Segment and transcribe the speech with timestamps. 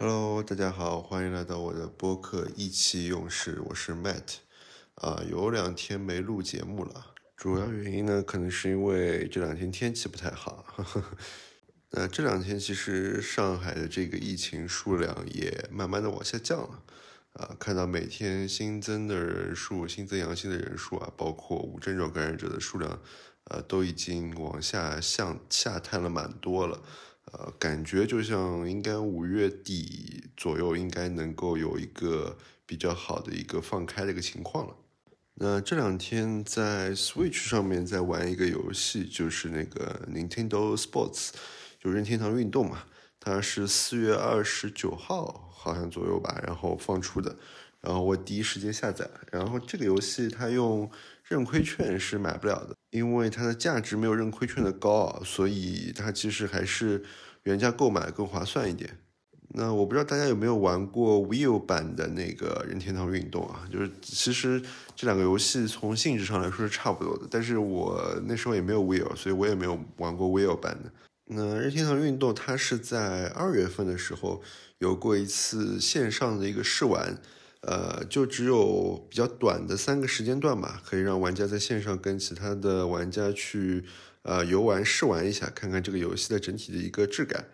[0.00, 4.36] Hello，大家好，欢迎来到我的播客《意气用事》，我是 Matt。
[4.94, 10.64] 啊，有两天没录节目了，主要原因呢，可能是因为这两天天气不太好。
[11.90, 16.84] 那这两天其实上海的这个疫情数量也慢慢的往下降了。
[17.32, 23.02] 啊，看到每天新增的人数、新增阳性的人数啊，包括无症状感染者的数量，
[23.46, 26.80] 呃，都已经往下向下探了蛮多了。
[27.32, 34.74] 呃，感觉就像应该五月底左右应该能够有一个比较好的一个放开的一个情况了。
[35.34, 41.30] 那这两天在 Switch 上面在玩一个游戏，就是那个 Nintendo Sports，
[41.78, 42.84] 就任天堂运动嘛。
[43.20, 47.36] 它是四月二十九号好像左右吧，然后放出的。
[47.88, 50.90] 然后我第一时间下载，然后这个游戏它用
[51.24, 52.76] 认亏券是买不了的。
[52.90, 57.02] 因为它的价值没有认亏券的高啊，所以它其实还是
[57.44, 58.98] 原价购买更划算一点。
[59.54, 63.66] 那我不知道大家有没有玩过 Wii 版的那个任天堂运动啊？
[63.72, 64.60] 就是其实
[64.94, 70.92] 这两个游戏从性质上来说是差不多的，但是我那时候也没有 Wii，所以我也没有玩过 Wii 版的。
[71.30, 74.42] 那任天堂运动它是在二月份的时候
[74.78, 77.16] 有过一次线上的一个试玩。
[77.62, 83.84] 呃，就只有比较短的三个时间段吧，可以让玩家在线上跟其他的玩家去
[84.22, 87.44] 呃游玩试玩一下，看看这个游戏的整体的一个质感。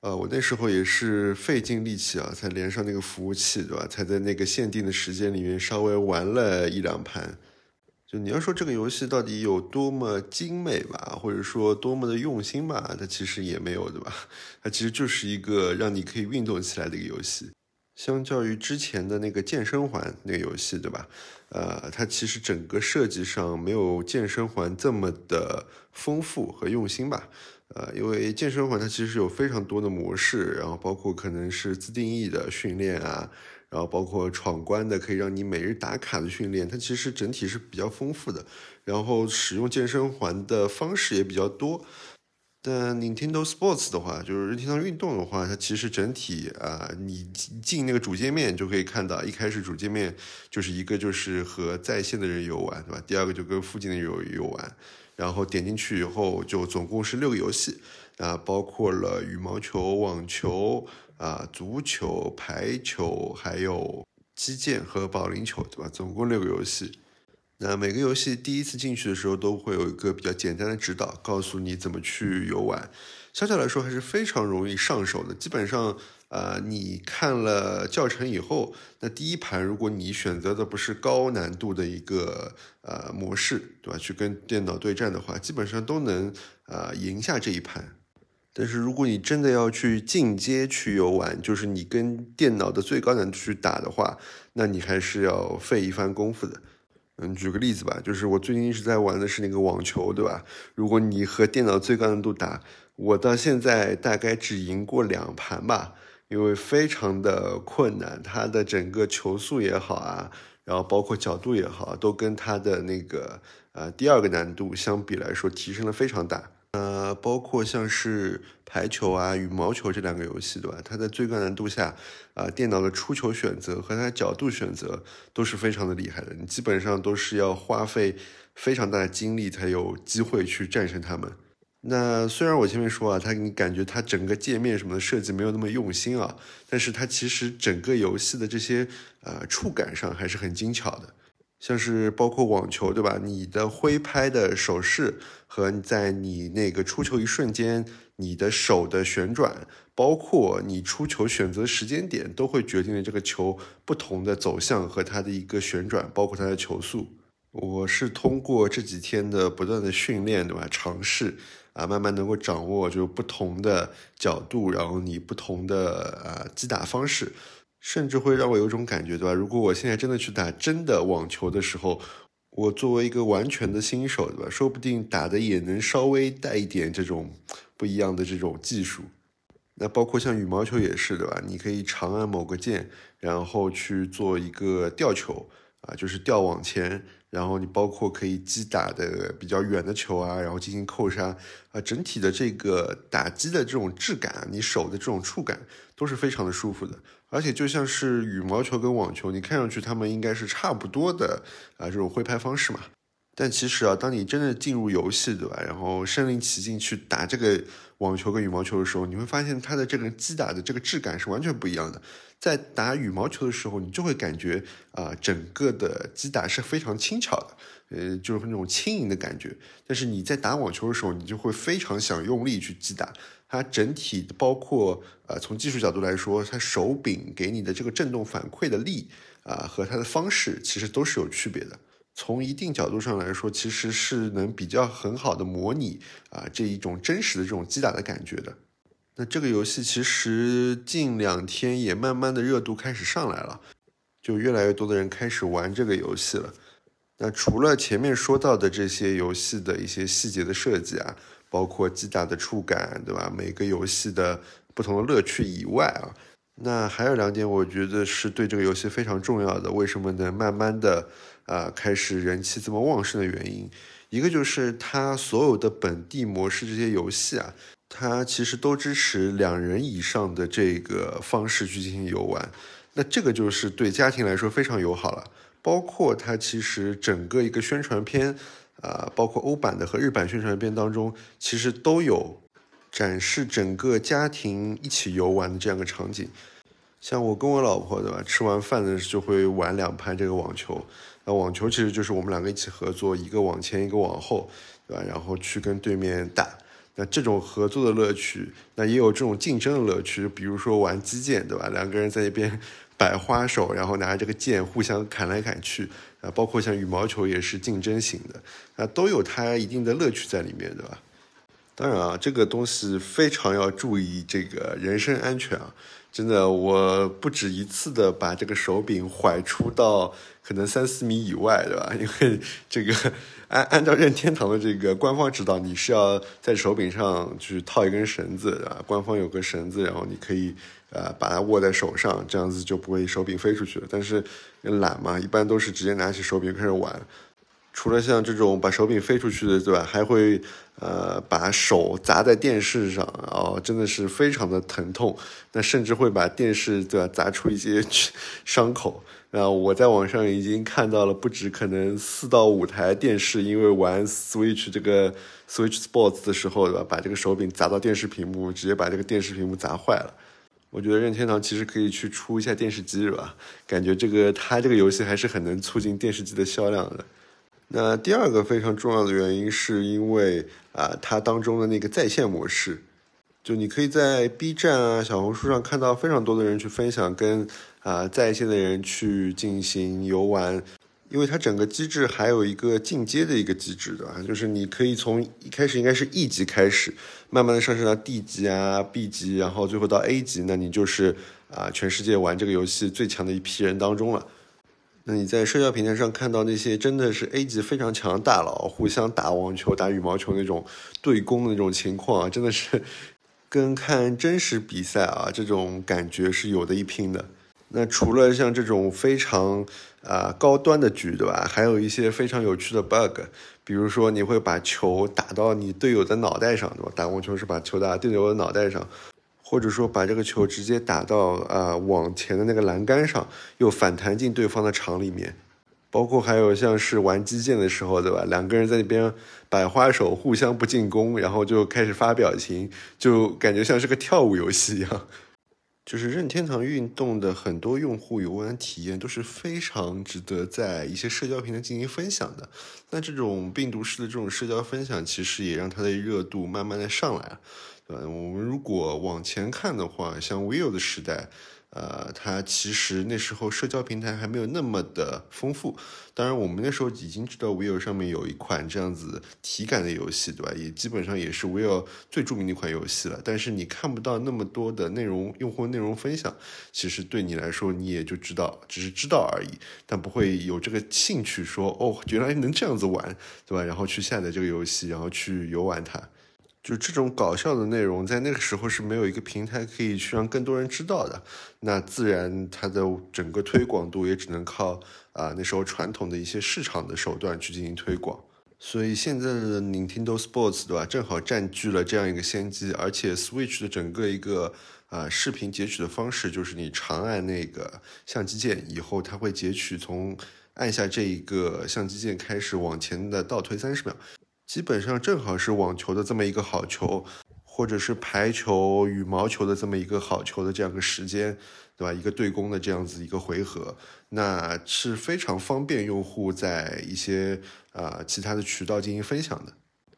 [0.00, 3.86] 呃，我那时候也是费尽力气啊，才连上那个服务器，对吧？
[3.86, 7.38] 才在那个限定的时间里面稍微玩了一两盘。
[8.06, 14.12] 就你要说这个游戏到底有多么精美吧，或者说多么的用心吧，它其实也没有，对吧？
[14.64, 17.50] 它其实就是一个让你可以运动起来的一个游戏。
[18.00, 21.06] 相较于之前的那个健身环那个游戏，对吧？
[21.50, 27.28] 呃，它其实整个设计上没有健身环这么的丰富和用心吧？
[27.74, 33.30] 呃，因为健身环它其实有非常多的模式，然后包括可能是自定义的训练啊，
[33.68, 38.46] 然后包括闯关的，可以让你每日打卡的训练，它其实整体是比较丰富的。
[38.86, 41.84] 然后使用健身环的方式也比较多。
[42.62, 47.24] 但 Nintendo Sports 的话，就是任天堂运动的话，它其实整体啊，你
[47.62, 50.14] 进那个主界面就可以看到，一开始主界面
[50.50, 53.02] 就是一个就是和在线的人游玩，对吧？
[53.06, 54.76] 第二个就跟附近的人游玩，
[55.16, 57.80] 然后点进去以后就总共是六个游戏
[58.18, 65.88] 啊，包括了羽毛球、网球啊、足球、排球，还有击剑和保龄球，对吧？
[65.90, 66.92] 总共六个游戏。
[67.62, 72.90] 那每个游戏第一次进去的时候，都会有一个比较简单的指导，告诉你怎么去游玩。
[73.34, 75.34] 相对来说还是非常容易上手的。
[75.34, 75.94] 基本上，
[76.28, 83.98] 呃，你看了教程以后，那第一盘如果你选择的不是高难度的一个呃模式，对吧？
[83.98, 86.32] 去跟电脑对战的话，基本上都能
[86.64, 87.96] 呃赢下这一盘。
[88.54, 94.16] 但是如果你真的要去进阶去游玩，就是你跟电脑的最高难度去打的话，
[94.54, 96.62] 那你还是要费一番功夫的。
[97.22, 100.42] 嗯，举个例子吧，就是我最近一直在玩的是那个网球，对吧？
[100.74, 102.62] 如果你和电脑最高难度打，
[102.96, 105.92] 我到现在大概只赢过两盘吧，
[106.28, 110.30] 因为非常的困难，它的整个球速也好啊，
[110.64, 113.42] 然后包括角度也好，都跟它的那个
[113.72, 116.50] 呃第二个难度相比来说提升了非常大。
[116.72, 120.78] 呃，包括像是排球啊、羽毛球这两个游戏，对吧？
[120.84, 121.96] 它在最高难度下，
[122.34, 126.32] 啊，电脑的出球选择和它角度选择都是非常的厉害的。
[126.34, 128.14] 你基本上都是要花费
[128.54, 131.32] 非常大的精力才有机会去战胜他们。
[131.82, 136.36] 那虽然我前面说啊，它你感觉它整个界面什么的设计没有那么用心啊，
[136.68, 138.86] 但是它其实整个游戏的这些
[139.22, 141.14] 呃触感上还是很精巧的。
[141.60, 143.20] 像是包括网球，对吧？
[143.22, 147.84] 你的挥拍的手势和在你那个出球一瞬间，
[148.16, 157.06] 你的手的旋转，包括你出球选择时间点，都会决定了这个球不同的走向和它的一个旋转，包括它的球速。
[157.52, 160.66] 我是通过这几天的不断的训练，对吧？
[160.70, 161.36] 尝试
[161.74, 167.32] 啊，慢慢能够掌握就不同的角度，然后你不同的啊击打方式。
[167.80, 169.32] 甚至会让我有种感觉，对吧？
[169.32, 172.00] 如果我现在真的去打真的网球的时候，
[172.50, 174.50] 我作为一个完全的新手，对吧？
[174.50, 177.32] 说不定打的也能稍微带一点这种
[177.76, 179.02] 不一样的这种技术。
[179.76, 181.42] 那包括像羽毛球也是，对吧？
[181.46, 185.48] 你可以长按某个键，然后去做一个吊球
[185.80, 191.36] 啊，就是吊网前，然后你包括可以击打的比较远的球啊，然后进行扣杀
[191.72, 195.60] 啊，整体的这个打击的这种质感，你手的这种触感
[195.94, 196.98] 都是非常的舒服的。
[197.28, 201.42] 而且就像是羽毛球跟网球，你看上去他们应该是差不多的
[201.76, 202.80] 啊，这种挥拍方式嘛。
[203.40, 205.58] 但其实啊，当你真的进入游戏，对吧？
[205.66, 207.58] 然后身临其境去打这个
[207.96, 212.02] 网球跟羽毛球的时候，你会发现它的这个击打的这个质感是完全不一样的。
[212.38, 219.56] 在打羽毛球的时候，你就会感觉啊，整个的击打是非常轻巧的，呃，就是那种轻盈的感觉。
[219.86, 223.10] 但是你在打网球的时候，你就会非常想用力去击打。
[223.48, 229.08] 它整体包括呃，从技术角度来说，它手柄给你的这个震动反馈的力
[229.44, 231.78] 啊，和它的方式其实都是有区别的。
[232.14, 238.56] 从一定角度上来说，其实是能比较很好的模拟啊这一种真实的这种击打的感觉的。
[239.16, 243.60] 那这个游戏其实近两天也慢慢的热度开始上来了，
[244.22, 246.52] 就越来越多的人开始玩这个游戏了。
[247.18, 251.14] 那除了前面说到的这些游戏的一些细节的设计啊，
[251.50, 253.30] 包括击打的触感，对吧？
[253.36, 254.40] 每个游戏的
[254.72, 256.16] 不同的乐趣以外啊，
[256.54, 259.70] 那还有两点，我觉得是对这个游戏非常重要的。
[259.70, 261.06] 为什么能慢慢的
[261.50, 263.68] 啊开始人气这么旺盛的原因？
[264.08, 267.54] 一个就是它所有的本地模式这些游戏啊。
[267.92, 272.48] 它其实都支持两人以上的这个方式去进行游玩，
[272.94, 275.24] 那这个就是对家庭来说非常友好了。
[275.60, 278.36] 包括它其实整个一个宣传片，
[278.80, 282.40] 啊，包括欧版的和日版宣传片当中，其实都有
[282.92, 286.28] 展示整个家庭一起游玩的这样个场景。
[287.00, 290.86] 像我跟我老婆对吧，吃完饭的就会玩两盘这个网球。
[291.24, 294.50] 那网球其实就是我们两个一起合作，一个往前一个往后，
[294.86, 295.02] 对吧？
[295.06, 296.48] 然后去跟对面打。
[296.96, 301.68] 那这种合作的乐趣，那也有这种竞争的乐趣，比如说玩击剑，对吧？
[301.72, 302.60] 两个人在那边
[302.98, 305.88] 摆花手，然后拿着这个剑互相砍来砍去，
[306.20, 308.42] 啊，包括像羽毛球也是竞争型的，
[308.76, 310.98] 那，都有它一定的乐趣在里面，对吧？
[311.74, 315.72] 当然啊，这个东西非常要注意这个人身安全啊。
[316.12, 320.12] 真的，我不止一次的把这个手柄甩出到
[320.42, 321.92] 可能三四米以外，对吧？
[321.98, 322.92] 因为这个
[323.48, 330.52] 按按照任天堂的这个官方指导，你是要在手柄上去套一根绳子啊，官方有个绳子，然后你可以
[330.90, 333.86] 呃把它握在手上，这样子就不会手柄飞出去了。
[333.88, 334.22] 但是
[334.62, 337.00] 懒嘛，一般都是直接拿起手柄开始玩。
[337.72, 339.82] 除了像这种把手柄飞出去的，对吧？
[339.82, 340.40] 还会。
[340.82, 345.14] 呃，把手砸在电视上，哦，真的是非常的疼痛。
[345.52, 347.84] 那甚至会把电视对吧砸出一些
[348.46, 349.04] 伤口。
[349.32, 355.12] 那我在网上已经看到了不止可能四到五台电视，因为玩 Switch 这个
[355.46, 360.14] Switch Sports 的时候，对吧，把这个手柄砸到电视屏幕，直接把这个电视屏幕砸坏了。
[360.70, 363.34] 我觉得任天堂其实可以去出一下电视机，是吧？
[363.66, 367.04] 感觉这个它这个游戏还是很能促进电视机的销量的。
[367.72, 372.82] 那第二个非常重要的原因，是因为啊，它当中的那个在线模式，
[373.44, 377.46] 就你可以在 B 站啊、小红书上看到非常多的人去分享，跟
[377.84, 380.60] 啊在线的人去进行游玩，
[381.10, 386.92] 因为它整个机制还有一个进阶的一个机制的，就是你可以从一开始应该是 E 级开始，
[387.30, 391.14] 慢慢的上升到 D 级啊、B 级，然后最后到 A 级，那你就是
[391.54, 394.26] 啊全世界玩这个游戏最强的一批人当中了。
[395.04, 400.64] 那你在社交平台上看到那些真的是 A 级非常强的大佬互相打网球、打羽毛球那种
[401.00, 402.82] 对攻的那种情况啊，真的是
[403.48, 407.24] 跟看真实比赛啊这种感觉是有的一拼的。
[407.72, 409.64] 那除了像这种非常
[410.02, 411.46] 啊高端的局，对吧？
[411.48, 413.20] 还有一些非常有趣的 bug，
[413.64, 416.92] 比如说你会把球打到你队友的脑袋上，对吧？
[416.94, 418.86] 打网球是把球打到队友的脑袋上。
[419.50, 423.26] 或者说把这个球直接打到啊网前的那个栏杆上，
[423.58, 425.34] 又反弹进对方的场里面，
[425.90, 428.24] 包括还有像是玩击剑的时候，对吧？
[428.28, 429.12] 两个人在那边
[429.48, 435.08] 摆花手，互相不进攻，然后就开始发表情，就感觉像是个跳舞游戏一样。
[435.84, 442.48] 就是任天堂运动的很多用户游玩体验都是非常值得在一些社交平台进行分享的。
[442.90, 447.40] 那这种病毒式的这种社交分享，其实也让它的热度慢慢的上来了。
[447.90, 451.28] 呃，我们如果往前看的话，像 Vivo 的时代，
[451.70, 455.76] 呃，它其实那时候社交平台还没有那么的丰富。
[456.14, 460.52] 当然，我们那时候已经知道 Vivo 上面有一款这样子体感的游戏，对吧？
[460.56, 463.20] 也基本上也是 Vivo 最著名的一款游戏了。
[463.24, 466.32] 但是你看不到那么多的内容，用户内容分享，
[466.70, 473.64] 其实对你来说，你也就知道，只是知道而已，但不会有这个兴趣说，哦，原来能这样子玩，对吧？
[473.64, 476.00] 然后去下载这个游戏，然后去游玩它。
[476.62, 481.22] 就这种搞笑的内容，在那个时候是没有一个平台可以去让更多人知道的，
[481.60, 484.80] 那自然它的整个推广度也只能靠
[485.12, 488.22] 啊那时候传统的一些市场的手段去进行推广。
[488.58, 494.52] 所以现在的 Nintendo Sports 对吧，正好占据了这样一个先机，而且 Switch 的整个一个
[494.88, 500.16] 啊视频截取的方式，就是你长按那个相机键以后，它会截取从。
[500.54, 503.96] 按下这一个相机键开始往前的倒退三十秒，
[504.50, 507.06] 基本上正好是网球的这么一个好球，
[507.44, 511.38] 或者是排球、羽毛球的这么一个好球的这样一个时间，
[511.76, 511.92] 对吧？
[511.92, 513.76] 一个对攻的这样子一个回合，
[514.08, 517.40] 那是非常方便用户在一些
[517.70, 519.52] 啊其他的渠道进行分享的。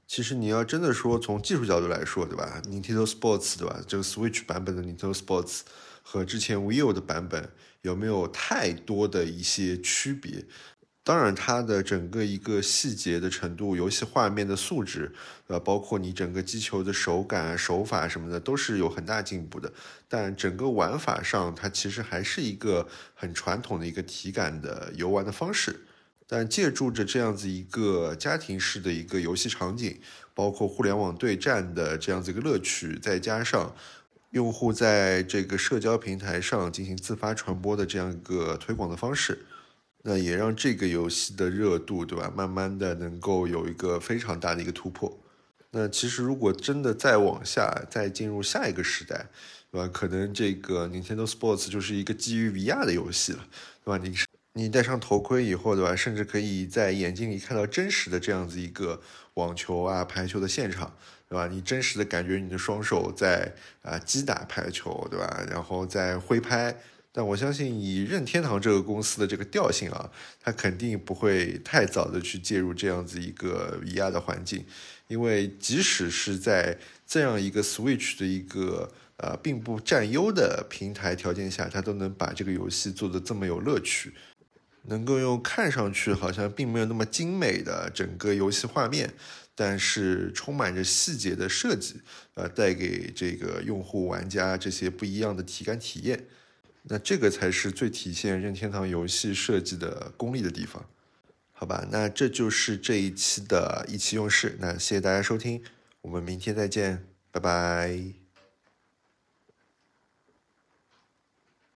[0.06, 3.80] 其实你要真的说从技术角度来说，对吧？Nintendo Sports，对吧？
[3.88, 5.61] 这个 Switch 版本的 Nintendo Sports
[6.02, 7.49] 和之前 Wii U 的版本
[7.80, 10.44] 有没有太多的一些区别？
[11.04, 15.12] 当然，它的整个一个细节的程度、游戏画面的素质，
[15.49, 19.73] 呃，包括你整个击球的手感、手法什么的，都是有很大进步的。
[20.09, 25.80] 但整个玩法上，它其实还是一个很传统的一个体感的游玩的方式。
[26.28, 30.00] 但借助着这样子一个家庭式的一个游戏场景，
[30.32, 33.75] 包括互联网对战的这样子一个乐趣，再加上
[34.30, 39.44] 用户在这个社交平台上进行自发传播的这样一个推广的方式，
[40.02, 42.32] 那也让这个游戏的热度，对吧？
[42.35, 45.18] 慢慢的能够有一个非常大的一个突破。
[45.71, 49.26] 那其实如果真的再往下，再进入下一个时代，
[49.71, 49.88] 对吧？
[49.92, 53.47] 可能这个 Nintendo Sports 就是一个基于 VR 的游戏了，
[53.85, 53.99] 对吧？
[54.02, 54.14] 你。
[54.54, 55.97] 你戴上头盔以后，对吧？
[55.97, 59.00] 甚至可以在眼睛里看到真实的这样子一个
[59.32, 60.94] 网球啊、排球的现场，
[61.26, 61.49] 对吧？
[61.49, 65.42] 你真实的感觉你的双手在啊击打排球，对吧？
[65.50, 66.76] 然后在挥拍。
[67.14, 74.64] 但我相信以任天堂这个公司的这个调性啊，它肯定不会太早的去介入这样子一个 VR 的环境，
[75.09, 84.14] 因为即使是在这样一个 Switch 的一个呃并不占优的平台条件下，它都能把这个游戏做得这么有乐趣。
[84.87, 89.12] 能够用看上去好像并没有那么精美的整个游戏画面，
[89.54, 92.00] 但是充满着细节的设计，
[92.35, 96.25] 呃，带给这个用户玩家这些不一样的体感体验。
[96.84, 100.84] 那这个才是最体现任天堂游戏设计的功力的地方，
[101.52, 101.86] 好吧？
[101.90, 104.56] 那这就是这一期的意气用事。
[104.60, 105.62] 那谢谢大家收听，
[106.00, 108.21] 我们明天再见，拜拜。